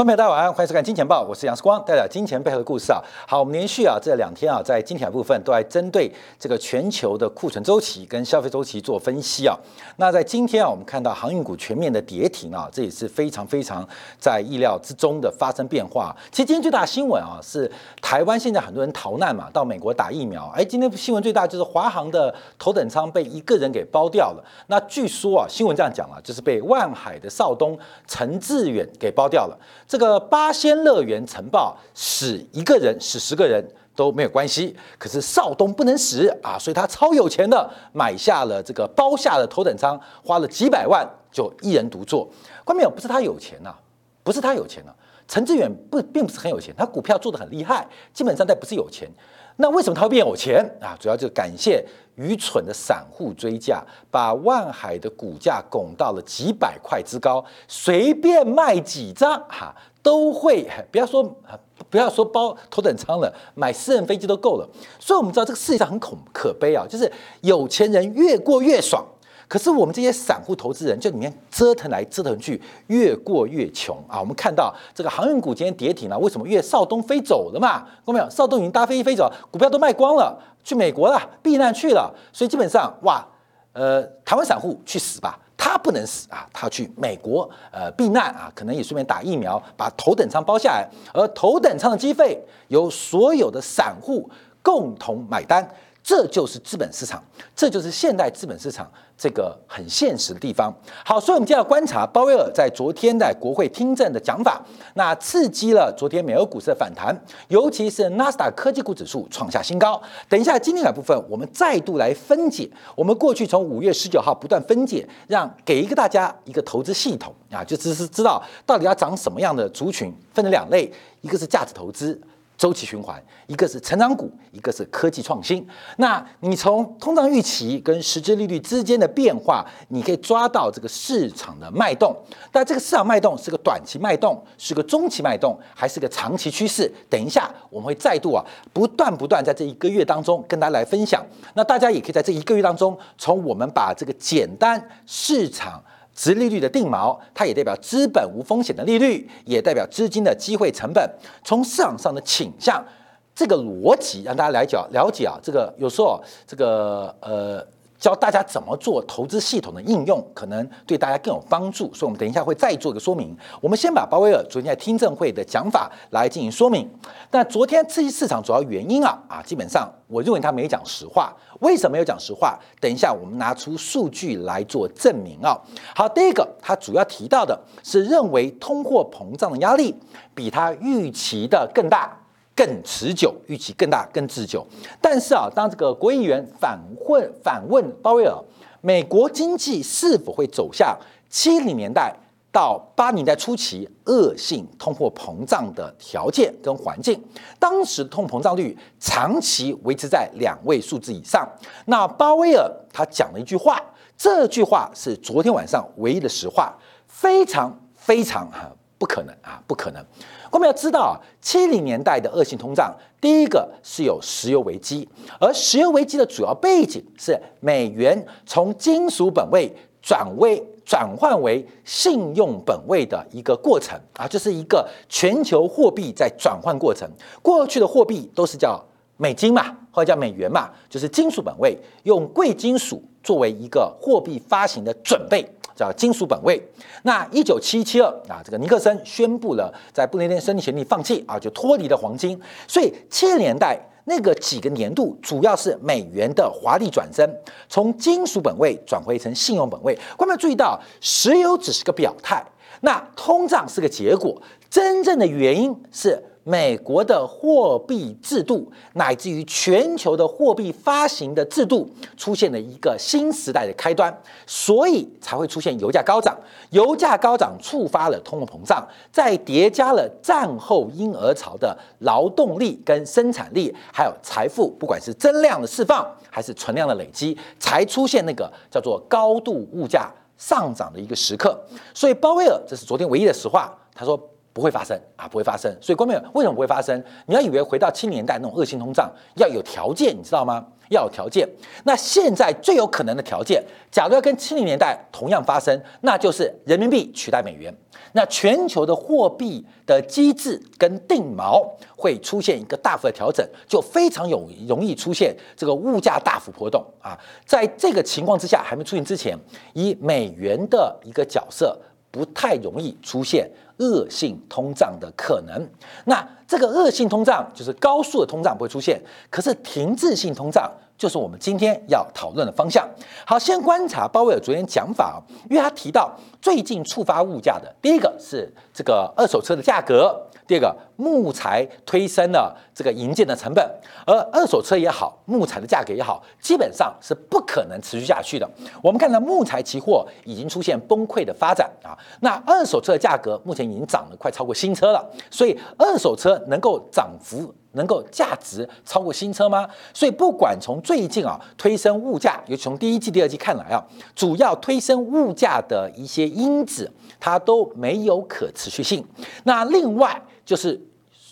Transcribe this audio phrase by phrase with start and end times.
[0.00, 3.02] 观众朋友大家晚上欢迎收看《金钱报》，我是杨世光，带来金钱背后的故事啊。
[3.28, 9.54] 好，我们连续啊这两天啊，在金钱部分都在针对这个全球的库存周期跟消费周期做分析啊。
[9.96, 13.86] 那在今天啊，我们看到航运股全面的跌停啊，这也是非常非常
[14.18, 16.16] 在意料之中的发生变化。
[16.30, 20.50] 其实今天最大的新闻啊，是台湾现在很多人逃难嘛，到美国打疫苗。
[20.56, 24.42] 哎，今天新闻最大就是华航的头等舱被一个人给包掉了。
[24.68, 29.58] 那据说啊，新闻这样讲啊，就是被万海的少东陈志远给包掉了。
[29.90, 33.60] 这个八仙乐园晨报，死一个人，死十个人
[33.96, 34.76] 都没有关系。
[34.96, 42.30] 可是少东不能死啊，所以他超有钱的，买下了这个包下的头等舱，花了几百万就一人独坐。
[42.64, 43.74] 关键不是他有钱呐，
[44.22, 44.92] 不是他有钱呐，
[45.26, 49.10] 陈志远不并不是很有钱，他股票做的很厉害，基本上他不是有钱。
[49.60, 50.96] 那为什么他会变有钱啊？
[50.98, 51.84] 主要就感谢
[52.16, 61.22] 愚蠢的散户追价，把万海的股价拱到了几百块之高，随便卖几张哈都会，不要说
[61.90, 64.68] 不要说包头等舱了，买私人飞机都够了。
[64.98, 67.10] 所以我们知道这个世界上很恐可悲啊，就是
[67.42, 69.04] 有钱人越过越爽。
[69.50, 74.20] 可是我们这些散户投资人，就里面折腾来折腾去，越过越穷啊！
[74.20, 76.46] 我们看到这个航运股今天跌停了，为什么？
[76.46, 78.30] 因为邵东飞走了嘛，看到没有？
[78.30, 82.14] 邵东已经搭飞机飞走，股票都卖光了，去美国了，避难去了。
[82.32, 83.26] 所以基本上，哇，
[83.72, 94.30] 呃，台湾散户去死吧，他不能死啊，他去美国呃避难啊，可能也顺便打疫苗，把头等舱包下来，而头等舱的机费由所有的散户
[94.62, 95.68] 共同买单。
[96.02, 97.22] 这就是资本市场，
[97.54, 100.74] 这就是现代资本市场这个很现实的地方。
[101.04, 104.60] 好，所以我们就要观察鲍威尔在昨天在国会听证的讲法，
[104.94, 107.14] 那刺激了昨天美国股市的反弹，
[107.48, 110.00] 尤其是纳斯达科技股指数创下新高。
[110.28, 122.18] 等一下，今天的部分我们再度来分解，我们过去从五月十九号不断分解，让给一个大家一个投资系统啊，就只是知道到底要涨什么样的族群，分成两类，一个是价值投资。
[122.60, 125.66] 周期循环，一个是成长股，一个是科技创新。
[125.96, 132.14] 那你从通胀预期跟实质利率之间的变化，你可以抓到这个市场的脉动。
[132.52, 136.92] 但这个市场脉动是个短期脉动，是个中期脉动，还是个长期趋势？
[137.08, 138.44] 等一下我们会再度啊，
[138.74, 141.24] 不断不断在这一个月当中跟大家来分享。
[141.54, 145.82] 那大家也可以在这一个月当中，从我们把这个简单市场。
[146.20, 151.10] 值利率的定锚，它也代表资本无风险的利率，也代表资金的机会成本。
[151.42, 152.84] 从市场上的倾向，
[153.34, 157.66] 这个逻辑让大家来讲了解啊，这个有时候这个呃。
[158.00, 161.92] 教大家怎么做投资系统的应用，可能对大家更有帮助。
[161.92, 163.36] 所以，我们等一下会再做一个说明。
[163.60, 166.90] 我们先把鲍威尔昨天在听证会的讲法来进行说明。
[167.30, 171.30] 但昨天刺激市场主要原因啊啊，基本上我认为他没讲实话。
[171.60, 172.58] 为什么要讲实话？
[172.80, 175.54] 等一下我们拿出数据来做证明啊。
[175.94, 179.94] 好，第一个，他主要提到的是认为通货膨胀的压力
[180.34, 182.16] 比他预期的更大。
[182.60, 184.66] 更持久，预期更大、更持久。
[185.00, 186.78] 但是啊，当这个国议员反
[187.08, 188.34] 问反问鲍威尔，
[188.82, 190.94] 美国经济是否会走向
[191.30, 192.14] 七零年代
[192.52, 197.18] 到八零年代初期恶性通货膨胀的条件跟环境？
[197.58, 201.48] 当时通膨胀率长期维持在两位数字以上。
[201.86, 203.82] 那鲍威尔他讲了一句话，
[204.18, 206.76] 这句话是昨天晚上唯一的实话，
[207.06, 208.70] 非常非常哈
[209.00, 210.04] 不可能啊，不可能。
[210.52, 215.08] 我们要知道啊，七零年代的恶性通胀，第一个是有石油危机，
[215.40, 227.08] 而石油危机的主要背景是美元从金属本位转为转换为信用本位的一个过程啊，这是一个全球货币在转换过程。
[227.40, 228.78] 过去的货币都是叫
[229.16, 235.50] 美金嘛，或者叫美元嘛，就是金属本位，用贵金属作为一个货币发行的准备。
[235.80, 236.62] 叫金属本位。
[237.04, 242.38] 那一九七七二啊，这个尼克森宣布了在布雷顿森林协定放弃啊，就脱离了黄金。
[242.68, 247.34] 所以七十年代那个几个年度，主要是美元的华丽转身，
[247.70, 249.98] 从金属本位转回成信用本位。
[250.18, 252.44] 观众注意到，石油只是个表态，
[252.82, 256.22] 那通胀是个结果，真正的原因是。
[256.44, 264.12] 美国的货币制度，乃至于全球的货币发行的制度，出现了一个新时代的开端，
[264.46, 266.36] 所以才会出现油价高涨。
[266.70, 281.60] 油价高涨触发了通货膨胀，再叠加了战后婴儿潮的劳动力跟生产力，还有财富，不管是增量的释放还是存量的累积，才出现那个叫做高度物价上涨的一个时刻。
[281.92, 284.29] 所以鲍威尔这是昨天唯一的实话，他说。
[284.52, 285.70] 不会发生啊，不会发生。
[285.80, 287.02] 所以，观众朋友为什么不会发生？
[287.26, 290.66] 你要以为回到七零年代那种恶性通胀要有条件，你知道吗？
[290.90, 291.48] 要有条件。
[291.84, 293.62] 那现在最有可能的条件，
[293.92, 297.72] 假如要跟七零年代同样发生，那就是人民币取代美元。
[298.12, 301.64] 那全球的货币的机制跟定锚
[301.96, 307.16] 会出现一个大幅的调整，就非常有容易出现这个物价大幅波动啊。
[307.46, 309.38] 在这个情况之下，还没出现之前，
[309.74, 311.78] 以美元的一个角色，
[312.10, 315.68] 不太容易出现恶性通胀的可能。
[316.04, 320.70] 那这个恶性通胀就是高速的通胀不会出现，可是停滞性通胀。
[320.98, 322.86] 就是我们今天要讨论的方向。
[323.24, 325.18] 好，先观察鲍威尔昨天讲法，
[325.48, 330.14] 因为他提到最近触发物价的，第一个是这个二手车的价格，
[330.50, 333.64] 第二个木材推升了这个营建的成本，
[334.04, 338.50] 而二手车也好，木材的价格也好，基本上是不可能持续下去的。
[338.82, 347.54] 我们看到木材期货已经出现崩溃的发展啊，那二手车的价格目前已经涨了快超过新车了，所以二手车能够涨幅。
[347.72, 349.68] 能够价值超过新车吗？
[349.94, 353.84] 所以不管从最近啊推升物价，尤其从第一季、第二季看来啊，
[354.14, 359.04] 主要推升物价的一些因子，它都没有可持续性。
[359.44, 360.80] 那另外就是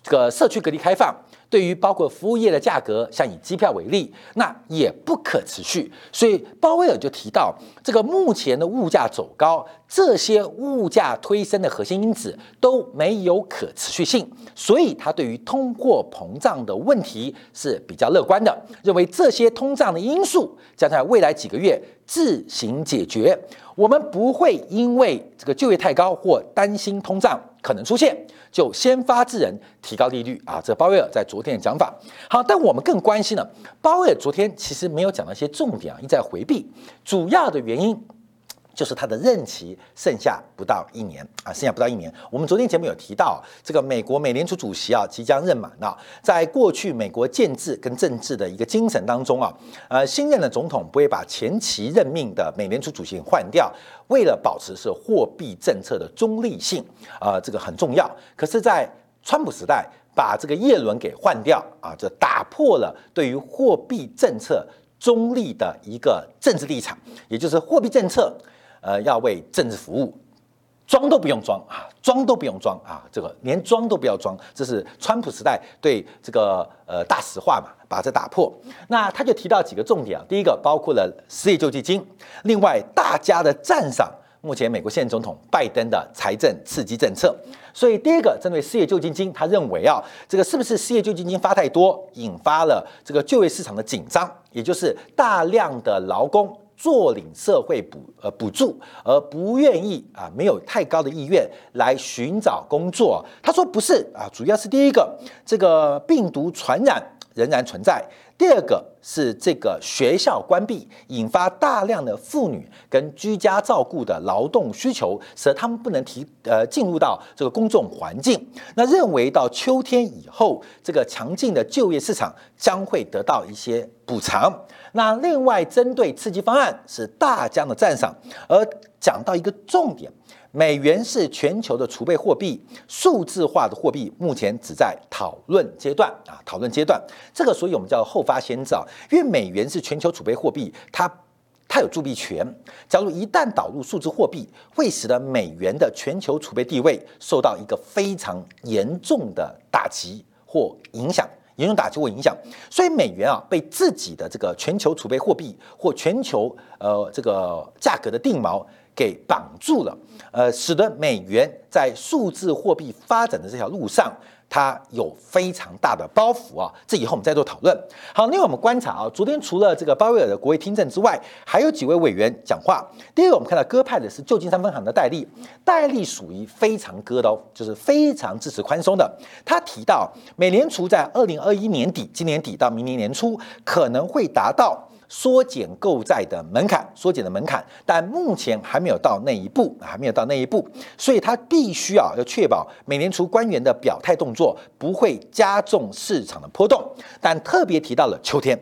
[0.03, 1.15] 这个社区隔离开放。
[1.51, 5.91] 对于包括服务业的价格，像以机票为例，那也不可持续。
[6.13, 23.39] 所以鲍威尔就提到，这个目前的物价走高，这些物价推升的核心因子都没有可持续性，所以他对于通货膨胀的问题是比较乐观的，认为这些通胀的因素将在未来几个月自行解决，
[23.75, 28.15] 我们不会因为这个就业太高或担心通胀可能出现。
[28.59, 30.61] 就先发制人，提高利率啊！
[30.61, 31.95] 这鲍威尔在昨天的讲法。
[32.29, 33.49] 好，但我们更关心呢，
[33.81, 36.69] 鲍威尔昨天其实没有讲到一些重点啊，一直在回避。
[37.05, 37.97] 主要的原因
[38.79, 42.15] 就是他的任期剩下不到一年啊，剩下不到一年。
[42.31, 45.99] 我们昨天节目有提到，这个美国美联储主席啊即将任满了。
[46.23, 49.53] 在过去美国建制跟政治的一个精神当中啊，
[49.89, 53.69] 呃，新任的总统不会把前期任命的美联储主席换掉。
[54.07, 56.85] 为了保持是货币政策的中立性，
[57.19, 58.09] 啊，这个很重要。
[58.37, 58.89] 可是，在
[59.25, 59.85] 川普时代，
[60.15, 64.65] 把这个叶伦给换掉，啊，这打破了对于货币政策
[65.01, 66.97] 中立的一个政治立场，
[67.27, 68.33] 也就是货币政策，
[68.81, 70.13] 呃，要为政治服务。
[70.87, 78.51] 装都不用装啊，装都不用装啊，这个连装都不要装，这是川普时代对这个呃大实话嘛，把这打破。
[78.89, 82.03] 那他就提到几个重点啊，第一个包括了失业救济金，
[82.45, 84.11] 另外大家的赞赏
[84.41, 87.37] 目前美国现任总统拜登的财政刺激政策。
[87.75, 96.59] 所以第一个针对失业救济金，他认为啊，这个是不是失业救济金发太多，引发了这个就业市场的紧张，也就是大量的劳工。
[96.79, 103.25] 坐领社会补呃补助，而不愿意啊，没有太高的意愿来寻找工作。
[103.43, 107.03] 他说不是啊，主要是第一个，这个病毒传染
[107.39, 108.03] 仍然存在；
[108.37, 118.45] 第二个是这个学校关闭，引发大量的妇女跟居家照顾的劳动需求，使得他们不能提呃进入到这个公众环境。
[118.75, 124.53] 那认为到秋天以后，这个强劲的就业市场将会得到一些补偿。
[124.93, 128.13] 那另外针对刺激方案是大疆的赞赏，
[128.49, 128.67] 而
[128.99, 130.11] 讲到一个重点，
[130.51, 137.01] 美元是全球的储备货币，数字化的货币目前只在讨论阶段啊，讨论阶段，
[137.35, 141.11] 这个所以我们叫后发先兆，因为美元是全球储备货币，它
[141.69, 142.47] 它有铸币权，
[142.89, 151.29] 假如一旦导入数字货币，会使得美元的全球储备地位受到一个非常严重的打击或影响。
[151.57, 152.33] 严重打击或影响，
[152.71, 158.65] 所以美元啊被自己的这个全球储备货币或全球呃这个价格的定锚
[158.99, 159.97] 给绑住了，
[160.33, 164.13] 呃，使得美元在数字货币发展的这条路上。
[164.51, 167.79] 它有非常大的包袱啊，这以后我们再做讨论。
[168.15, 172.83] 好，另外我们观察啊，昨天除了这个鲍威尔的国会听证之外，还有几位委员讲话。
[173.15, 175.29] 第一个，我们看到鸽派的是旧金山分行的戴利，
[175.67, 179.19] 戴利属于非常鸽的哦，就是非常支持宽松的。
[179.45, 184.88] 他提到，美联储在二零二一年底、今年底到明年年初可能会达到。
[185.09, 196.83] 缩减购债的门槛，缩减的门槛，但目前还没有到那一步，还没有到那一步，所以他必须啊要确保美联储官员的表态动作不会加重市场的波动。
[197.21, 198.59] 但特别提到了秋天，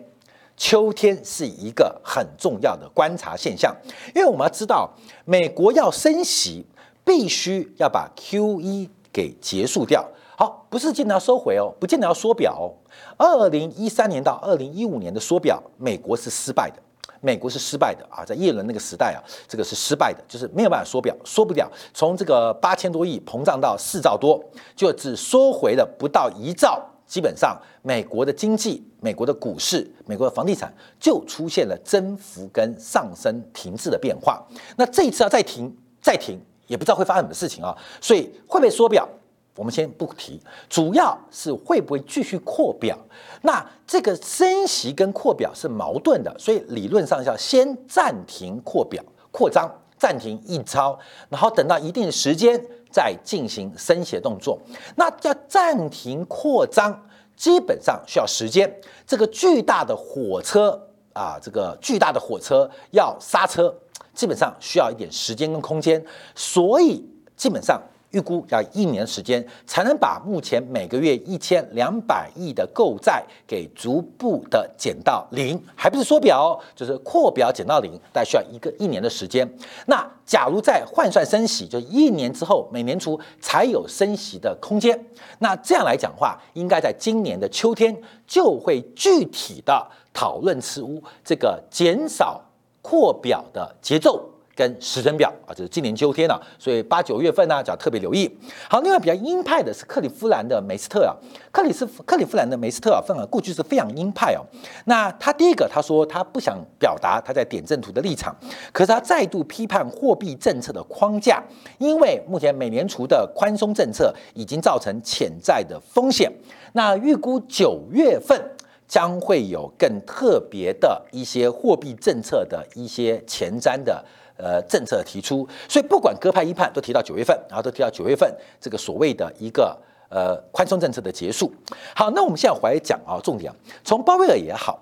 [0.57, 3.75] 秋天是一个很重要的观察现象，
[4.15, 4.91] 因为我们要知道，
[5.25, 6.65] 美国要升息，
[7.05, 10.09] 必须要把 Q E 给结束掉。
[10.39, 12.69] 好，不是见得要收回哦，不见得要缩表哦。
[13.17, 16.77] 二零一三年到二零一五年的缩表，美国是失败的，
[17.23, 21.67] 美国是失败的啊，在耶伦那个时代啊，这个是失败的，就是没有办法缩表，缩不掉。
[21.95, 24.39] 从这个八千多亿膨胀到四兆多，
[24.77, 34.47] 就只缩回了不到一兆基本上美国的经济、美国的股市、美国的房地产就出现了增幅跟上升停滞的变化。
[34.77, 37.75] 那这一次要再停再停，也不知道会发生什么事情啊。
[38.03, 39.09] 所以会不会缩表？
[39.57, 42.97] 我们先不提，主要是会不会继续扩表？
[43.43, 50.97] 那这个升息跟扩表是矛盾的，所以理论上要先暂停扩表扩张，暂停印钞，
[51.29, 52.65] 然后等到一定时间。
[52.89, 54.59] 再进行升息动作，
[54.95, 56.99] 那要暂停扩张，
[57.37, 58.75] 基本上需要时间。
[59.07, 60.81] 这个巨大的火车
[61.13, 63.75] 啊，这个巨大的火车要刹车，
[64.15, 66.03] 基本上需要一点时间跟空间，
[66.35, 67.05] 所以
[67.37, 67.79] 基本上。
[68.17, 79.47] 预估要一年时间才能把目前每个月一千两百亿的购债给逐步的减到零，还不是缩表，就是扩表减到零，大概需要一个一年的时间。
[79.85, 84.99] 那假如再换算升息，就一年之后，每年初才有升息的空间。
[85.41, 87.95] 那这样来讲话，应该在今年的秋天
[88.27, 92.41] 就会具体的讨论出这个减少
[92.81, 94.31] 扩表的节奏。
[94.57, 98.29] 跟时程表啊，就是今年秋天了，所以八九月份呢就要特别留意。
[98.71, 101.15] 好，另外比较鹰派的是克里夫兰的梅斯特啊，
[101.53, 104.41] 克里斯克里夫兰的梅斯特啊，分了过去是非常鹰派哦。
[104.87, 108.35] 那他第一个他说他不想表达他在点阵图的立场，
[108.73, 111.43] 可是他再度批判货币政策的框架，
[111.77, 116.33] 因为目前美联储的宽松政策已经造成潜在的风险。
[116.73, 118.41] 那预估九月份
[118.89, 124.03] 将会有更特别的一些货币政策的一些前瞻的。
[124.37, 129.75] 呃，政策提出，所以不管鸽派一派都提到九月份，然后都提到九月份这个所谓的一个
[130.11, 131.51] 呃宽松政策的结束。
[131.95, 133.51] 好，那我们现在回来讲啊，重点，
[133.83, 134.79] 从鲍威尔也好，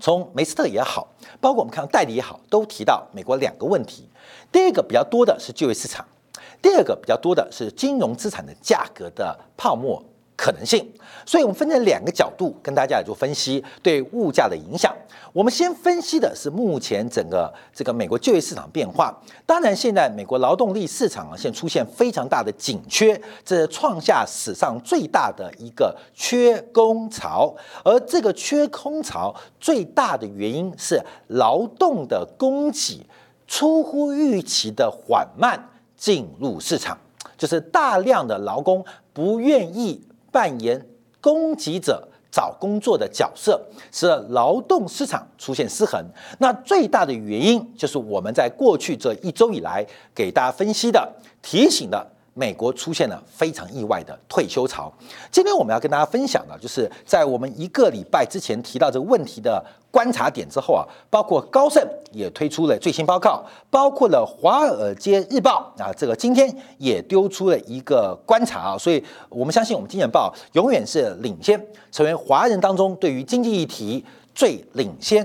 [0.00, 1.06] 从梅斯特也好，
[1.40, 4.08] 包括我们看到戴理也好，都提到美国两个问题。
[4.50, 6.04] 第一个比较多的是就业市场，
[6.60, 10.02] 第二个比较多的是金融资产的价格的泡沫。
[10.36, 10.84] 可能性，
[11.24, 14.94] 所以我们分成两个角度跟大家来做分析对物价的影响。
[15.32, 19.16] 我们先分析的是目前整个这个美国就业市场变化。
[19.44, 27.52] 当然，现在美国劳动力市场啊，现出现非常大的紧缺，这创下史上最大的一个缺工潮。
[27.84, 33.04] 而这个缺工潮最大的原因是劳动的供给
[33.48, 36.96] 出乎预期的缓慢进入市场，
[37.36, 40.00] 就是大量的劳工不愿意。
[40.34, 40.84] 扮演
[41.20, 46.04] 供给者找工作的角色，使得劳动市场出现失衡。
[46.40, 51.08] 那最大的原因就是我们在过去这一周以来给大家分析的、
[51.40, 52.04] 提醒的。
[52.34, 54.92] 美国出现了非常意外的退休潮。
[55.30, 75.24] 今天我们要跟大家分享的，就是在我们一个礼拜之前提到这个问题的观察点之后啊，包括高盛也推出了最新报告，包括了华尔街日报啊，这个今天也丢出了一个观察啊，所以我们相信我们金钱报永远是领先，成为华人当中对于经济议题最领先、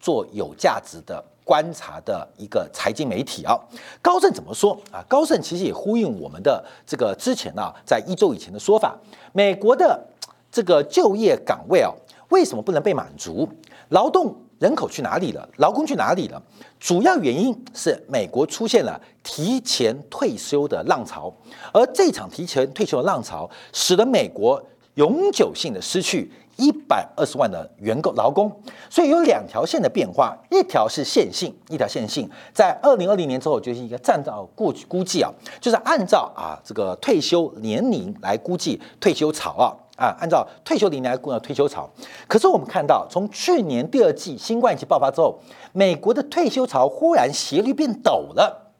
[0.00, 1.24] 做有价值的。
[1.50, 3.58] 观察的一个财经媒体啊，
[4.00, 5.04] 高盛怎么说啊？
[5.08, 8.96] 高盛其实也呼应我们的这个之前呢，在一周以前的说法，
[9.32, 10.00] 美国的
[10.52, 11.90] 这个就业岗位啊，
[12.28, 13.48] 为什么不能被满足？
[13.88, 15.48] 劳动人口去哪里了？
[15.56, 16.40] 劳工去哪里了？
[16.78, 21.34] 主要原因是美国出现了提前退休的浪潮，
[21.72, 24.64] 而这场提前退休的浪潮，使得美国
[24.94, 26.30] 永久性的失去。
[26.56, 28.50] 一百二十万的员工劳工，
[28.88, 35.30] 所以有两条线的变化，一条是线性，一条线性，在二零二零年之后就是一个按照过去估计啊，
[35.60, 41.88] 就是按照啊这个退休年龄来估计退休潮啊啊，按照退休年龄来估退休潮。
[42.28, 45.38] 可是我们看到，从去年第二季新冠疫情爆发之后，
[45.72, 48.72] 美国的退休潮忽然斜率变陡了，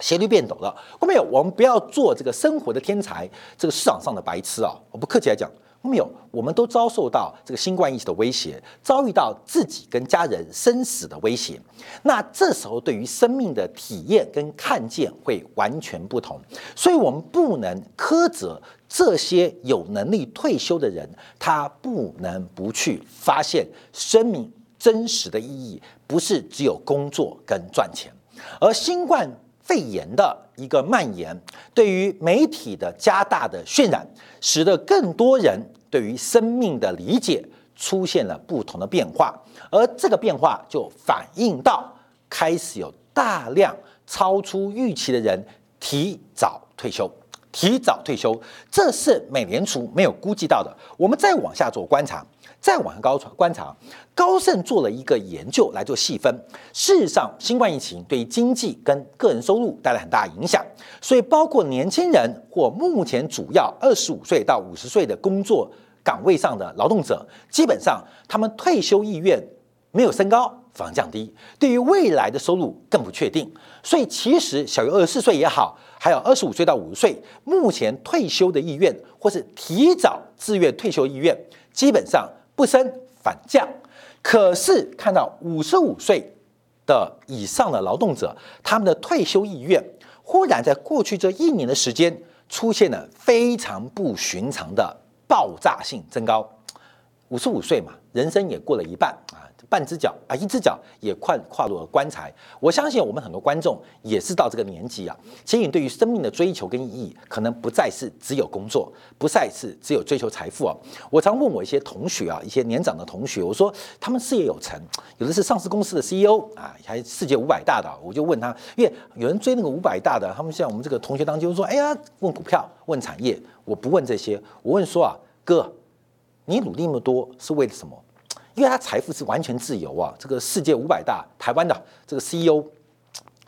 [0.00, 0.76] 斜率变陡了。
[1.00, 5.50] 后面有我们不要做这个生活的天才，这个市场上的白痴啊，我不客气来讲。
[5.82, 11.60] 没有，我们都遭受到这个新冠疫情的威胁，遭遇到自己跟家人生死的威胁。
[12.04, 16.40] 那这时候对于生命的体验跟看见会完全不同，
[16.76, 21.08] 所以我们不能苛责这些有能力退休的人，
[21.38, 28.12] 他不能不去发现生命真实的意义，不是只有工作跟赚钱，
[28.60, 29.28] 而新冠。
[29.62, 31.36] 肺炎的一个蔓延，
[31.72, 34.06] 对于媒体的加大的渲染，
[34.40, 37.44] 使得更多人对于生命的理解
[37.76, 39.34] 出现了不同的变化，
[39.70, 41.90] 而这个变化就反映到
[42.28, 43.74] 开始有大量
[44.06, 45.42] 超出预期的人
[45.80, 47.10] 提早退休，
[47.50, 48.38] 提早退休，
[48.70, 50.76] 这是美联储没有估计到的。
[50.96, 52.24] 我们再往下做观察。
[52.62, 53.76] 再往上高传观察，
[54.14, 56.32] 高盛做了一个研究来做细分。
[56.72, 60.64] 事实上，新冠疫情对经济跟个人收入带来很大影响，
[61.00, 65.68] 所以包括年轻人或目前主要二十五岁到五十岁的工作
[66.04, 69.44] 岗位上的劳动者，基本上他们退休意愿
[69.90, 73.52] 没有升高，反而降低，对于未来的收入更不确定。
[73.82, 81.36] 所以其实小于二十四岁也好，还有二十五岁到五十岁，目前退休的意愿或是提早自愿退休意愿，
[81.72, 82.92] 基本上不升
[83.22, 83.68] 反降。
[84.22, 86.32] 可是看到五十五岁
[86.86, 89.82] 的以上的劳动者，他们的退休意愿
[90.22, 92.16] 忽然在过去这一年的时间
[92.48, 96.48] 出现了非常不寻常的爆炸性增高。
[97.28, 99.50] 五十五岁嘛，人生也过了一半啊。
[99.68, 102.32] 半只脚啊，一只脚也跨跨入了棺材。
[102.60, 110.76] 我相信我们很多观众也是到这个年纪啊，其实你对于生命的追求跟意义，可能不再是只有工作，不再是只有追求财富啊。
[111.10, 114.80] 我常问我一些同学啊，一些年长的同学，我说他们事业有成，
[115.18, 125.72] 有的是上市公司的 CEO 啊，还世界五百大的，我就问他，因为有人追那个五百大的，他们像我们这个同学当中说，哎呀，问股票，问产业，我不问这些，我问说啊，哥，
[126.44, 127.96] 你努力那么多是为了什么？
[128.54, 131.74] 因为他财富是完全自由啊，这个世界五百大台湾的
[132.06, 132.62] 这个 CEO，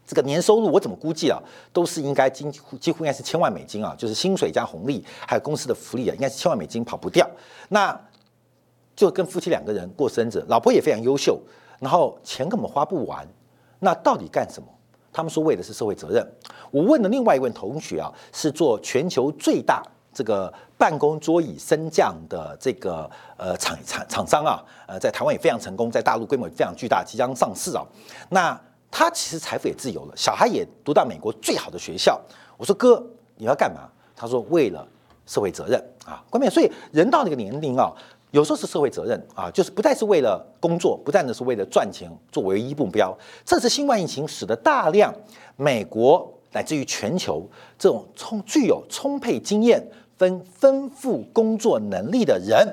[0.06, 1.38] 这个年收入我怎么估计啊，
[1.72, 7.28] 都是应该几乎几乎应该是千万美金啊，就是薪水加红利还有公司的福利啊，应该是千万美金跑不掉。
[7.68, 7.98] 那
[8.96, 11.40] 就跟夫妻两个人过生日，老婆也非常优秀，
[11.80, 13.26] 然后钱根本花不完，
[13.80, 14.68] 那到底干什么？
[15.12, 16.26] 他们说为的是社会责任。
[16.70, 19.82] 我问了另外一位同学啊，是做全球最大。
[20.14, 27.84] 这个办公桌椅升降的这个呃厂厂厂商啊，呃，在台湾也非常成功，在大陆规模也非常巨大，即将上市啊。
[28.30, 28.58] 那
[28.90, 32.20] 他其实财富也自由了，小孩也读到美国最好的学校。
[32.56, 33.04] 我说哥，
[33.36, 33.88] 你要干嘛？
[34.14, 34.86] 他说为了
[35.26, 36.48] 社会责任啊，关键。
[36.48, 37.92] 所以人到那个年龄啊，
[38.30, 43.12] 有时候是社会责任啊，就是不再是为了工作，不但的是为了赚钱作为唯一目标。
[43.44, 45.12] 这次新冠疫情使得大量
[45.56, 47.44] 美国乃至于全球
[47.76, 49.84] 这种充具有充沛经验。
[50.24, 52.66] 分丰富工作能力的人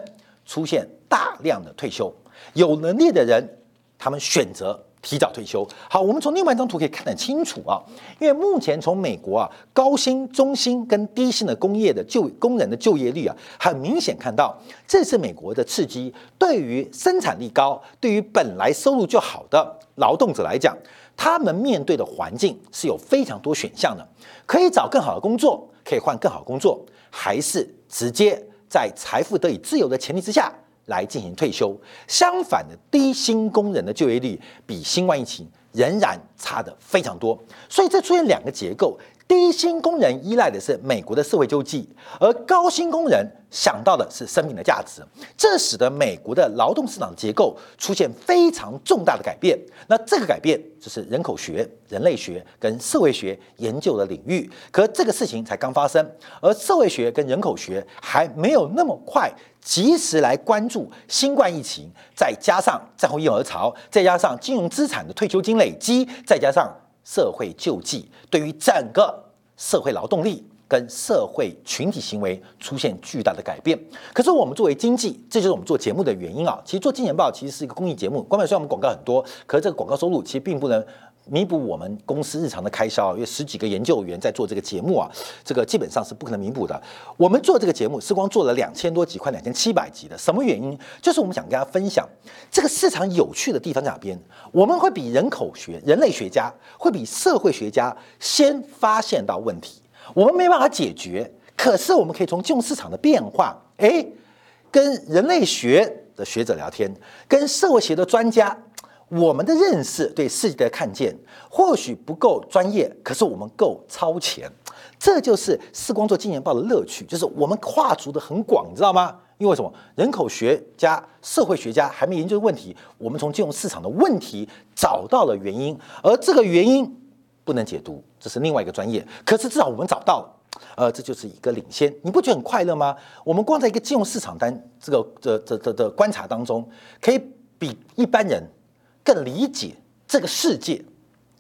[0.46, 2.14] 出现大量的退休，
[2.54, 3.58] 有能力的人
[4.00, 5.68] 他们选择提早退休。
[5.90, 7.82] 好，我们从另外一张图可以看得清楚啊，
[8.20, 20.78] 因为目前从美国啊高薪、中薪跟低薪的工业的就工人的就业率啊，很明显看到，这是美国的刺激，对于生产力高、对于本来收入就好的劳动者来讲，
[21.18, 24.08] 他们面对的环境是有非常多选项的，
[24.46, 26.80] 可以找更好的工作，可以换更好工作。
[27.12, 30.52] 还是直接在财富得以自由的前提之下
[30.86, 31.80] 来进行退休。
[32.08, 37.38] 相反的，低薪工人的就业率比新冠疫情仍然差的非常多。
[37.69, 38.97] 所以这出现两个结构：
[39.32, 41.88] 低薪工人依赖的是美国的社会救济，
[42.20, 43.26] 而高薪工人。
[43.50, 45.02] 想到的是生命的价值，
[45.36, 49.60] 这使得美国的劳动市场结构出现非常重大的改变。
[49.88, 54.50] 那这个改变就是人口学、人类学跟社会学研究的领域。
[54.72, 56.10] 可这个事情才刚发生，
[56.41, 59.30] 而社会学跟人口学还没有那么快
[59.62, 69.24] 及时来关注新冠疫情，再加上战后婴儿潮，再加上金融资产的退休金累积，再加上社会救济，对于整个
[69.58, 70.46] 社会劳动力。
[70.72, 73.78] 跟社会群体行为出现巨大的改变，
[74.14, 76.62] 可是我们作为经济，这就是我们做节目的原因啊。
[76.64, 80.82] 其实做金钱报其实是一个公益节目，官方虽然我们广告很多，可是这个广告收入其实并不能
[81.32, 85.10] 弥补我们公司日常的开销，因为十几个研究员在做这个节目啊，
[85.46, 86.80] 这个基本上是不可能弥补的。
[87.15, 90.78] 我们做这个节目，时光做了两千多集，快两千七百集的，什么原因？
[91.02, 92.06] 就是我们想跟大家分享
[92.52, 94.20] 这个市场有趣的地方在哪边。
[94.52, 99.82] 我们会比人口学、人类学家，会比社会学家先发现到问题。
[100.13, 104.06] 我们没办法解决，可是我们可以从金融市场的变化，哎，
[104.70, 106.94] 跟人类学的学者聊天，
[107.30, 108.58] 跟社会学的专家，
[109.12, 111.15] 我们的认识对世界的看见
[111.50, 114.50] 或许不够专业，可是我们够超前，
[114.97, 119.17] 这就是视光做金钱报的乐趣，就是我们跨足的很广，你知道吗？
[119.38, 119.74] 因为什么？
[119.95, 126.97] 人口学家、社会学家还没研究的问题，我们从金融市场的问题找到了原因，而这个原因。
[127.43, 129.06] 不能解读，这是另外一个专业。
[129.26, 130.30] 可是至少我们找到了，
[130.78, 131.91] 呃，这就是一个领先。
[132.04, 132.95] 你不觉得很快乐吗？
[133.26, 136.65] 我们光在一个金融市场单这个这这这的观察当中，
[137.02, 137.19] 可以
[137.58, 138.47] 比一般人
[139.04, 139.76] 更理解
[140.08, 140.84] 这个世界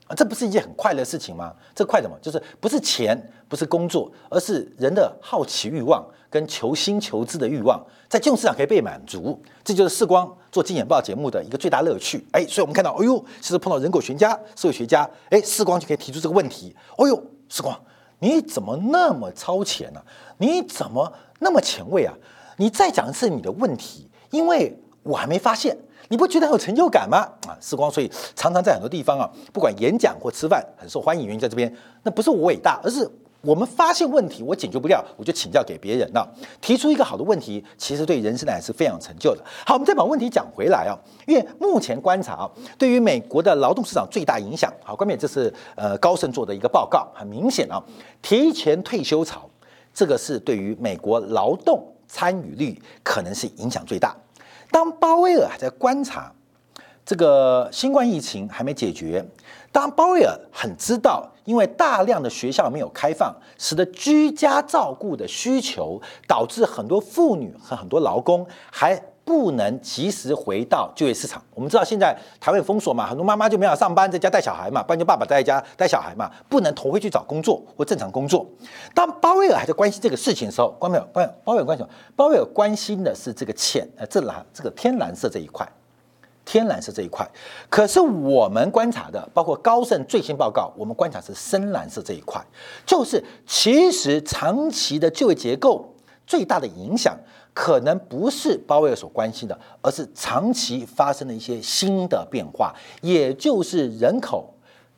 [0.07, 1.53] 啊，这不是一件很快乐的事情吗？
[1.75, 2.17] 这快什么？
[2.21, 9.41] 就是不是钱，不是工作，而是人的好奇欲望跟求新求知的欲望，在金融市场可以被满足。
[9.63, 10.31] 这就是视光。
[10.51, 17.79] 做金眼报节目的一个最大乐趣，哎，所以我们看到，哎呦，其实碰到人口学家、社会学家，哎，世光就可以提出这个问题，哎呦，世光，
[18.19, 20.01] 你怎么那么超前呢？
[20.39, 22.13] 你怎么那么前卫啊？
[22.57, 25.77] 你再讲一次你的问题，因为我还没发现，
[26.11, 27.19] 你不觉得很有成就感吗？
[27.47, 36.29] 啊，时光，所以常常在很多地方啊，不管演讲或吃饭，很受欢迎，原因在这边，那不是我伟大，而是我们发现问题，我解决不了，我就请教给别人了。
[36.59, 39.41] 提出一个好的问题，其实对人生来是非常有成就的。
[39.65, 47.81] 好，我们再把问题讲回来啊，因为目前观察啊，对于美国的劳动市场最大影响，好，关键这是呃高盛做的一个报告，很明显啊，
[48.21, 49.49] 提前退休潮，
[49.93, 54.13] 这个是对于美国劳动参与率可能是影响最大。
[54.71, 56.31] 当鲍威尔还在观察
[57.05, 59.23] 这个新冠疫情还没解决。
[59.71, 69.01] 当鲍威尔很知道，因为大量的学校没有开放，使得居家照顾的需求导致很多妇女和很多劳工还
[69.31, 71.41] 不能及时回到就业市场。
[71.55, 78.45] 我们知道现在台湾封锁嘛，很多妈妈就没法上班，在家带小孩嘛，不然就爸爸在家带小孩嘛，不能投回去找工作或正常工作。
[78.93, 81.03] 当鲍威尔还在关心这个事情的时候，关没有？
[81.13, 81.97] 关鲍威尔关心什么？
[82.17, 85.65] 鲍威尔关心的是这个浅呃这蓝这个天蓝色这一块。
[86.43, 87.25] 天蓝色这一块，
[87.69, 92.43] 可是我们观察的，包括高盛最新报告，我们观察是深蓝色这一块，
[92.83, 95.93] 就是其实长期的就业结构
[96.25, 97.15] 最大的影响，
[97.53, 104.53] 可能不是鲍威尔所关心的，而是长期发生的一些新的变化，也就是人口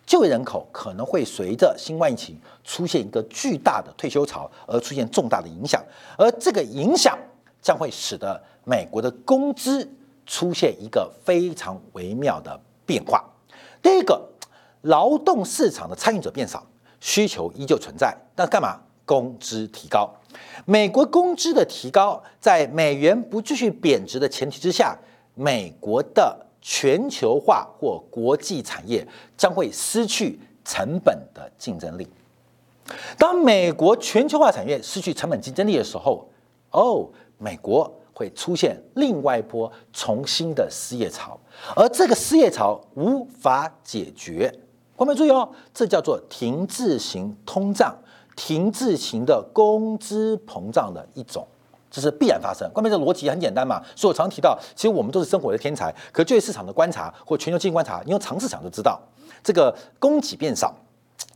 [0.05, 5.83] 就业人口可能会随着新冠疫情出现一个巨大的退休潮而出现重大的影响，
[6.17, 7.17] 而这个影响
[7.61, 9.89] 将会使得美国的工资。
[10.25, 13.21] 出现一个非常微妙的变化。
[13.81, 14.25] 第一个，
[14.83, 16.65] 劳动市场的参与者变少，
[17.01, 18.79] 需求依旧存在，但干嘛？
[19.13, 20.09] 工资提高。
[20.65, 24.97] 美国工资的提高，在美元不继续贬值的前提之下，
[25.35, 32.07] 美国的全球化或国际产业将会失去成本的竞争力。
[33.17, 36.27] 当美国全球化产业失去成本竞争力的时候，
[36.71, 37.91] 哦，美国。
[38.15, 41.35] 会出现另外一波重新的失业潮，
[41.75, 44.53] 而这个失业潮无法解决。
[44.95, 47.97] 观众注意哦，这叫做停滞型通胀、
[48.35, 51.45] 停滞型的工资膨胀的一种，
[51.91, 52.69] 这是必然发生。
[52.73, 58.99] 关键这逻辑很简单嘛，所以我常提到，其实我们都是生活的天才，可就业市场的观察或全球经济观察，你用常识想就知道，
[59.43, 60.73] 这个供给变少。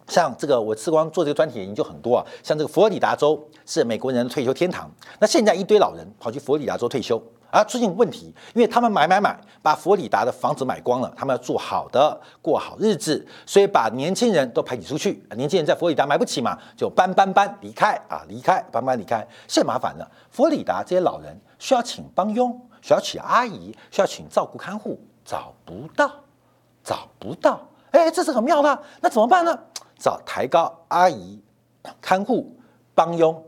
[0.07, 2.25] 像这个，我时光做这个专题研究很多啊。
[2.41, 15.23] 像这个佛罗里达州是美国人的退休天堂，那现在一堆老人跑去佛罗里达州退休啊，出现问题，因为他们买买买，把佛罗里达的房子买光了，他们要住好的，过好日子，所以把年轻人都排挤出去。
[15.35, 19.25] 年轻人在佛罗里达买不起嘛，就搬搬搬离开啊，离开搬搬离开。
[19.47, 26.11] 现在麻烦了，佛罗里达这些老人需要请帮佣，需要请阿姨，需要请照顾看护，找不到，
[26.83, 27.61] 找不到。
[27.91, 29.57] 哎，这是很妙的，那怎么办呢？
[29.97, 31.41] 找抬高阿姨、
[31.99, 32.55] 看护、
[32.93, 33.43] 帮佣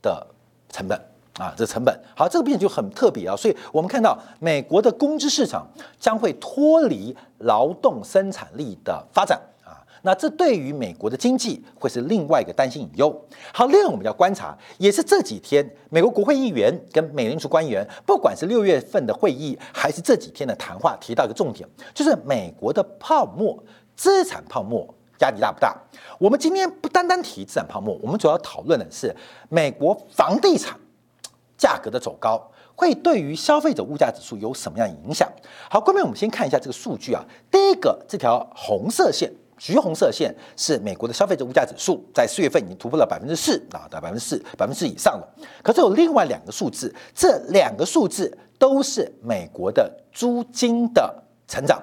[0.00, 0.26] 的
[0.70, 0.98] 成本
[1.38, 3.36] 啊，这成本好，这个变就很特别啊。
[3.36, 5.66] 所以我们看到美国的工资市场
[5.98, 13.24] 将会脱离劳动生产力的发展啊，那这对于美国的经济会是另外一个担心隐忧。
[13.54, 23.62] 好，另外我们要观察，也是这几天美国国会议员跟美联储官员，不管是六月份的会议，还是这几天的谈话，提到一个重点，就是美国的泡沫
[23.96, 24.86] 资产泡沫。
[25.20, 25.76] 压力大不大？
[26.18, 29.14] 我们今天不单单提资产泡沫，我们主要讨论的是
[29.50, 30.74] 美国房地产
[31.60, 32.40] 价格的走高
[32.74, 35.30] 会对于消费者物价指数有什么样影响？
[35.68, 37.22] 好，各位，我们先看一下这个数据啊。
[37.50, 45.28] 第一个，这条红色线，橘红色线是美国的消费者物价指数，在四月份已经突破了百分之四啊，到百分之四、百分之四以上了。
[45.62, 51.78] 可是有另外两个数字，这两个数字都是美国的租金的成长，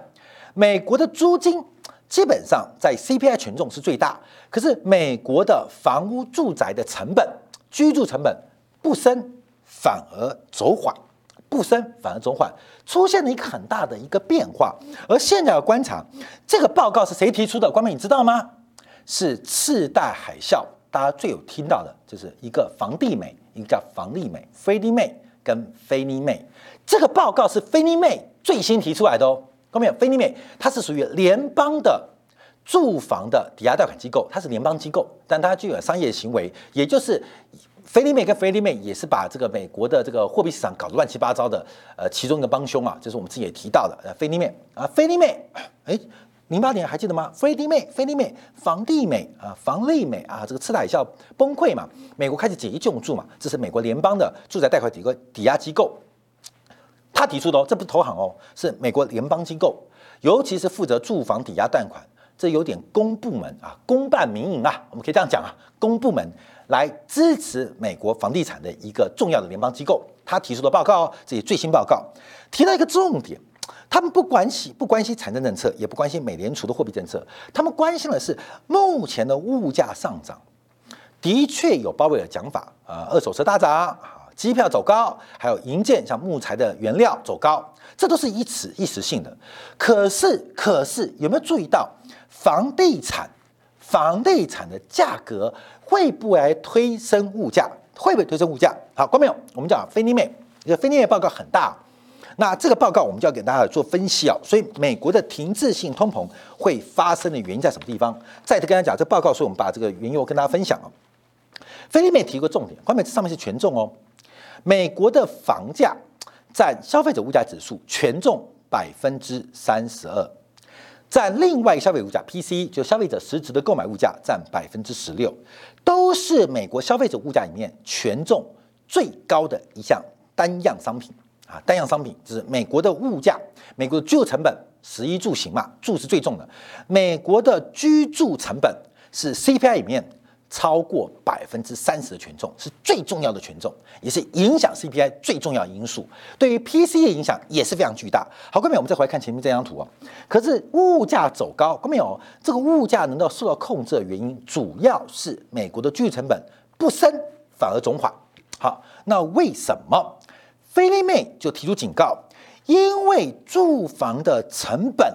[0.56, 1.64] 美国的租金。
[2.10, 4.18] 基本上在 CPI 权重是最大，
[4.50, 7.28] 可是美国的房屋住宅的成本、
[7.70, 8.34] 居住成本
[8.82, 9.34] 不升
[9.80, 10.94] 反而走缓，
[11.48, 12.52] 不升反而走缓，
[12.86, 14.76] 出现了一个很大的一个变化。
[15.08, 16.04] 而现在要观察
[16.48, 17.70] 这个报告是谁提出的？
[17.70, 18.50] 官媒你知道吗？
[19.06, 25.14] 是次贷海啸，大家最有听到的就是一个房地美，一个叫房利美 （Fannie Mae）
[25.44, 26.46] 跟菲尼妹。
[26.86, 29.44] 这个报告是菲尼妹最新提出来的哦。
[29.70, 32.10] 后面菲尼美，它是属于联邦的
[32.66, 37.24] 住房的抵押贷款机构，它是联邦机构，但它具有商业行为，也就是
[37.88, 45.50] 菲利美跟菲利美也是把这个美国的这个货币市场搞得乱七八糟的，呃，其中一个帮凶啊，就是我们自己也提到的，呃，菲利美啊，菲利美，
[45.86, 45.98] 哎，
[46.50, 47.32] 零八年还记得吗？
[47.34, 51.02] 菲利美，菲利美，房地美啊，房利美啊，这个次贷效
[51.38, 55.98] 崩溃嘛，美国开始紧急救助嘛，这是美国联邦的住宅贷款抵个抵押机构。
[57.14, 59.82] 他提出的哦，这不是投行哦，是美国联邦机构，
[60.22, 62.06] 尤其是负责住房抵押贷款，
[62.38, 66.30] 这有点公部门啊，公办民营啊，我们可以这样讲啊，公部门
[66.68, 70.06] 来支持美国房地产的一个重要的联邦机构。
[70.26, 72.06] 他提出的报告，这些最新报告
[72.52, 73.40] 提到一个重点，
[73.90, 80.38] 他们不关心不关心财政政策，也不关心美联储的货币政策，他们关心的是目前的物价上涨
[81.22, 83.98] 的确有鲍威尔讲法，呃，二手车大涨，
[84.36, 89.36] 机票走高，还有银件像木材的原料走高，这都是一时一时性的。
[89.78, 91.90] 可是，可是有没有注意到
[92.28, 93.30] 房地产？
[93.88, 95.54] 房地产的价格
[95.86, 97.70] 会不会推升物价？
[97.96, 98.76] 会不会推升物价？
[98.94, 100.30] 好，观众朋友，我们讲菲尼美，
[100.66, 101.74] 这个菲尼美报告很大，
[102.36, 104.36] 那这个报告我们就要给大家做分析啊。
[104.44, 108.14] 所以，美国的停滞性通膨会发生的原因在什么地方？
[108.44, 110.92] 再次跟大家讲，这报告，所以我们把这个缘由跟大家分享啊。
[111.90, 113.90] 菲利美提一个重点，关美这上面是权重哦。
[114.64, 115.96] 美国的房价
[116.54, 120.30] 占消费者物价指数权重百分之三十二，
[121.10, 125.34] 占另外消费物价 PC 就消费者实质的购买物价占百分之十六，
[125.84, 128.46] 都是美国消费者物价里面权重
[128.88, 130.04] 最高的一项
[130.36, 131.12] 单样商品
[131.48, 131.62] 啊。
[131.66, 133.40] 单样商品就是美国的物价，
[133.76, 136.48] 美国的居住成本，食衣住行嘛，住是最重的。
[136.88, 138.76] 美国的居住成本
[139.12, 140.04] 是 CPI 里面。
[140.50, 146.08] 超过百分之三十的权重是最重要的权重，也是影响 CPI 最重要因素。
[146.40, 148.26] 对于 PC 的影响也是非常巨大。
[148.52, 149.88] 好，各位，我们再回来看前面这张图啊。
[150.28, 156.42] 可是物价走高，各位有这个物价能够受到控制的原因，主要是美国的居住成本
[156.78, 157.12] 不升
[157.58, 158.12] 反而总缓。
[158.60, 160.18] 好，那为什么
[160.64, 162.18] 菲利妹就提出警告？
[162.66, 165.14] 因为住房的成本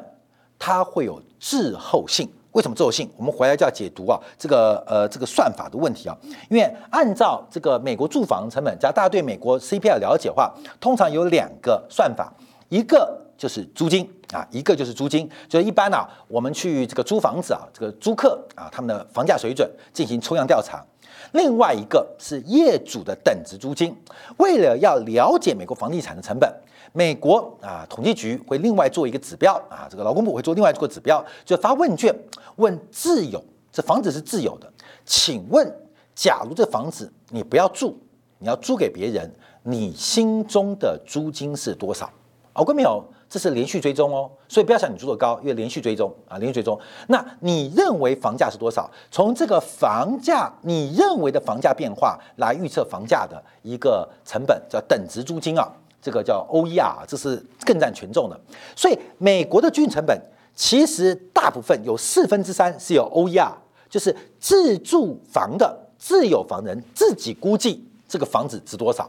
[0.59, 2.31] 它会有滞后性。
[2.53, 3.09] 为什么滞后性？
[3.17, 6.17] 我们回来就要解读啊，这个呃这个算法的问题啊。
[6.49, 12.33] 因为按照这个美国住房成本，假如大家对美国 CPI 了解的话，通常有两个算法，
[12.69, 15.29] 一个就是租金啊，一个就是租金。
[15.49, 20.85] 就是一般呢，我们去这个租房子啊，这个租客啊，他们的房价水准进行抽样调查。
[21.33, 23.97] 另外一个是业主的等值租金。
[24.37, 26.53] 为了要了解美国房地产的成本。
[26.93, 32.15] 美国啊，统计局会另外做一个指标啊，这个劳工部会做另外一个指标，就发问卷
[32.57, 34.71] 问自有这房子是自有的，
[35.07, 35.67] 请问，
[36.15, 37.99] 假如这房子你不要住，
[38.39, 39.31] 你要租给别人，
[39.63, 42.11] 你心中的租金是多少？
[42.53, 43.03] 哦，各位没有？
[43.31, 46.79] 这是连续追踪哦，所以不要想你租的高，因为连续追踪啊，连续追踪。
[47.07, 48.91] 那你认为房价是多少？
[49.11, 55.67] 从这个房价，你认为的房价变化来预测房价的一个成本，叫等值租金啊。
[56.03, 58.39] 这个叫 OER，这是更占权重的。
[58.77, 60.21] 所以美国的居住成本
[60.55, 63.53] 其实大部分有四分之三是有 OER，
[63.89, 69.09] 就是自住房的自有房人自己估计这个房子值多少。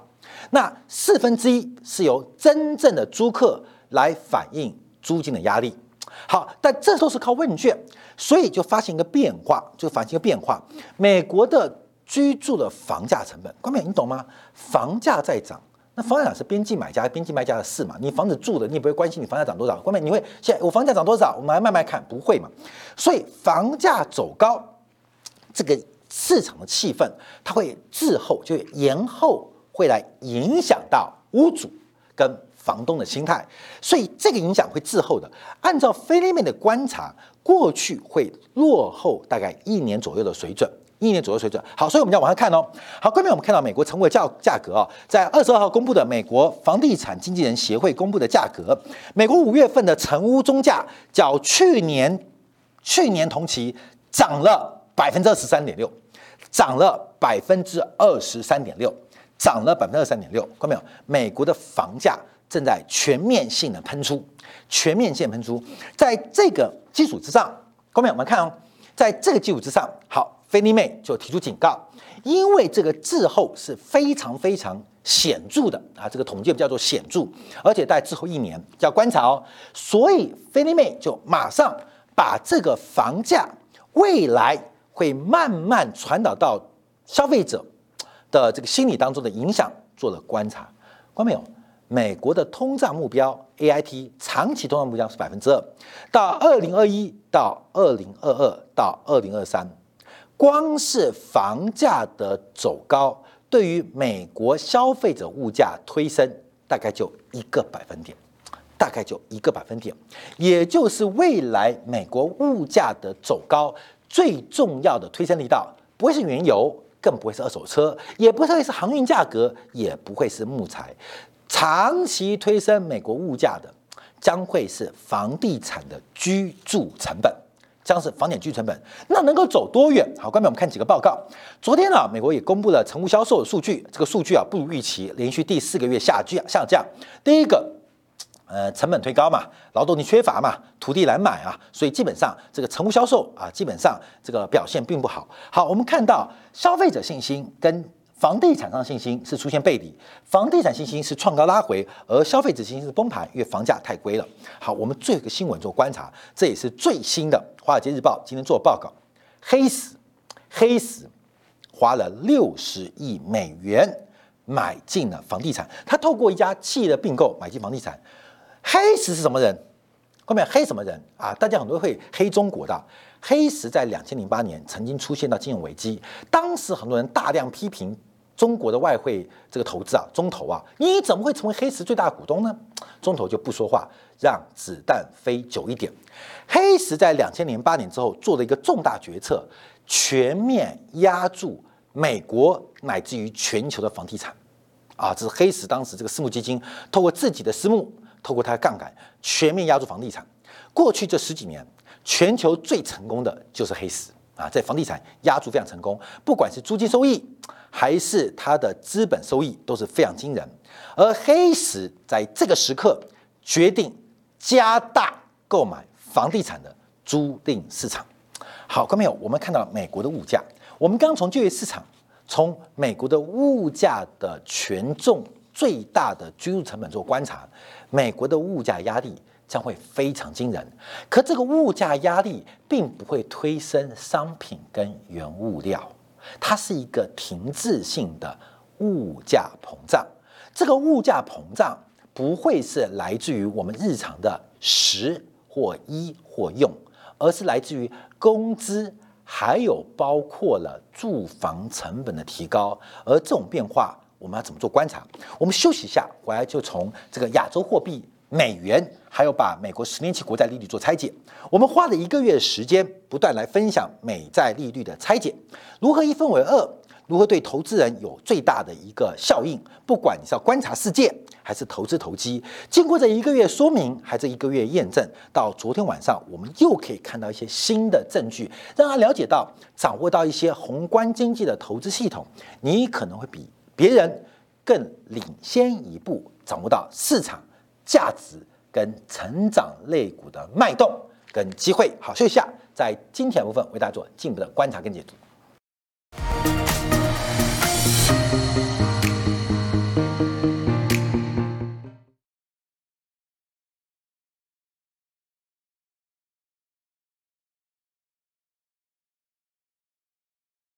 [0.52, 5.76] 那四分之一是由真正的租客来反映租金的压力。
[6.28, 7.76] 好，但这都是靠问卷，
[8.16, 10.62] 所以就发现一个变化，就发现一个变化。
[10.96, 14.26] 美国的居住的房价成本，关美，你懂吗？
[14.54, 15.60] 房价在涨。
[15.96, 17.96] 那房价是边际买家、边际卖家的事嘛？
[18.00, 19.80] 你房子住的，你也不会关心你房价涨多少。
[19.82, 22.50] 关键你会现在我房价涨多少，我们来慢慢看，不会嘛？
[22.98, 24.64] 所以房价走高，
[25.54, 25.80] 这个
[26.10, 27.08] 市场的气氛
[27.44, 31.70] 它会滞后，就延后会来影响到屋主
[32.16, 33.46] 跟房东的心态，
[33.80, 35.30] 所以这个影响会滞后的。
[35.62, 40.68] 按照菲利面的观察，过去会落后大概一年左右的水准。
[41.04, 42.66] 一年左右水准，好，所以我们要往下看哦。
[43.02, 48.78] 好，关面我们看到美国成屋价价格啊，在二十二号公布的美国房地产经纪人协会公布的价格，
[49.14, 52.18] 美国五月份的成屋中价较去年
[52.82, 53.76] 去年同期
[54.12, 55.92] 涨了百分之二十三点六，
[56.50, 58.94] 涨了百分之二十三点六，
[59.38, 60.42] 涨了百分之二十三点六。
[60.60, 60.82] 看到没有？
[61.06, 64.26] 美国的房价正在全面性的喷出，
[64.70, 65.62] 全面性喷出，
[65.98, 67.54] 在这个基础之上，
[67.92, 68.52] 后面我们看哦，
[68.96, 70.40] 在这个基础之上，好。
[70.54, 71.80] 菲尼妹就提出警告，
[72.22, 77.26] 因为这个滞后是非常非常显著的啊，这个统计叫做显著，
[77.64, 81.76] 而且在滞后一年要观察哦，所以菲尼妹就马上
[82.16, 83.50] 把这个房价
[83.94, 84.56] 未来
[84.92, 86.62] 会慢慢传导到
[87.08, 87.66] 消费者
[88.30, 90.72] 的这个心理当中的影响做了观察，
[91.16, 91.44] 观没有？
[91.88, 95.64] 美国的通胀目标 A I T 长期通胀目标是百分之二，
[96.12, 99.68] 到二零二一到二零二二到二零二三。
[100.36, 103.18] 光是房价的走高，
[103.50, 106.30] 对于美国消费者物价推升，
[106.68, 108.18] 大概就一个百分点，
[108.78, 109.96] 大概就一个百分点，
[110.38, 113.74] 也就是未来美国物价的走高
[114.10, 120.94] 最重要的推升力道，不会是原油，更不会是二手车，也不会是航运价格，也不会是木材，
[121.48, 123.74] 长期推升美国物价的，
[124.20, 127.32] 将会是房地产的居住成本。
[127.84, 130.08] 将是房产居成本，那能够走多远？
[130.18, 131.22] 好，观众我们看几个报告。
[131.62, 136.86] 昨天呢，美国也公布了成屋销售的数据，这个数据啊不如预期，连续第四个月下降下降。
[137.24, 137.70] 第一个，
[138.46, 139.44] 呃，成本推高嘛，
[139.74, 145.28] 劳动力缺乏嘛，土地难买啊，所以基本上这个成屋销售啊，基本上这个表现并不好。
[145.52, 147.84] 好，我们看到消费者信心跟
[148.16, 154.26] 房地产上信心是出现背离，房地产信心是创高拉回，而消费者信心是崩盘，因为房价太贵了。
[154.60, 158.94] 好，我们最后一个新闻做观察，这也是最新的《华尔街日报》今天做报告，
[159.42, 159.98] 黑死
[160.50, 161.10] 黑死
[161.74, 163.90] 花了六十亿美元
[164.46, 168.00] 买进了房地产，他透过一家企业的并购买进房地产。
[168.62, 169.54] 黑石是什么人？
[170.24, 171.34] 后面黑什么人啊？
[171.34, 172.82] 大家很多会黑中国的。
[173.26, 177.98] 黑石在两千零八年曾经出现到金融危机，当时很多人大量批评
[178.36, 182.54] 中国的外汇这个投资啊，中投啊，你怎么会成为黑石最大股东呢？
[183.02, 183.88] 中投就不说话，
[184.20, 185.90] 让子弹飞久一点。
[186.46, 189.48] 黑石在两千零八年之后做了一个重大决策，
[189.88, 194.36] 全面压住美国乃至于全球的房地产
[194.98, 197.90] 啊，这是黑石当时这个私募基金透过自己的私募。
[198.22, 198.90] 透过它的杠杆
[199.22, 200.26] 全面压住房地产，
[200.74, 201.68] 过去这十几年，
[202.04, 207.24] 全球最成功的就是黑石啊，在房地产压住非常成功，不管是租金收益
[207.70, 210.48] 还是它的资本收益都是非常惊人。
[210.96, 213.00] 而黑石在这个时刻
[213.42, 213.94] 决定
[214.38, 215.14] 加大
[215.48, 218.06] 购买房地产的租赁市场。
[218.68, 220.44] 好，观众朋友，我们看到了美国的物价，
[220.78, 221.84] 我们刚从就业市场，
[222.28, 225.24] 从美国的物价的权重。
[225.56, 227.48] 最大的居住成本做观察，
[227.92, 229.14] 美国的物价压力
[229.54, 230.68] 将会非常惊人。
[231.08, 235.88] 可这个物价压力并不会推升商品跟原物料，
[236.40, 238.36] 它是一个停滞性的
[238.80, 240.04] 物价膨胀。
[240.56, 241.78] 这个物价膨胀
[242.16, 246.72] 不会是来自于我们日常的食或衣或用，
[247.20, 248.92] 而是来自于工资，
[249.24, 254.00] 还有包括了住房成本的提高，而这种变化。
[254.18, 255.06] 我们要怎么做观察？
[255.38, 261.14] 我们休息一下，回来就从这个亚洲货币美元，还有把美国十年期国债利率做拆解。
[261.52, 265.32] 我们花了一个月的时间，不断来分享美债利率的拆解，
[265.80, 266.70] 如何一分为二，
[267.06, 269.62] 如何对投资人有最大的一个效应。
[269.86, 282.26] 不管你是要观察世界，还是投资投机，经过这一个月说明，还是一个月验证，到昨天晚上，我们又可以看到一些新的证据，让他了解到，掌握到一些宏观经济的投资系统，
[282.62, 283.48] 你可能会比。
[283.76, 284.26] 别人
[284.66, 287.40] 更领先一步，掌握到市场
[287.86, 288.38] 价值
[288.72, 291.00] 跟成长类股的脉动
[291.32, 291.92] 跟机会。
[292.00, 295.14] 好，休息一下，在今天部分为大家做进一步的观察跟解读。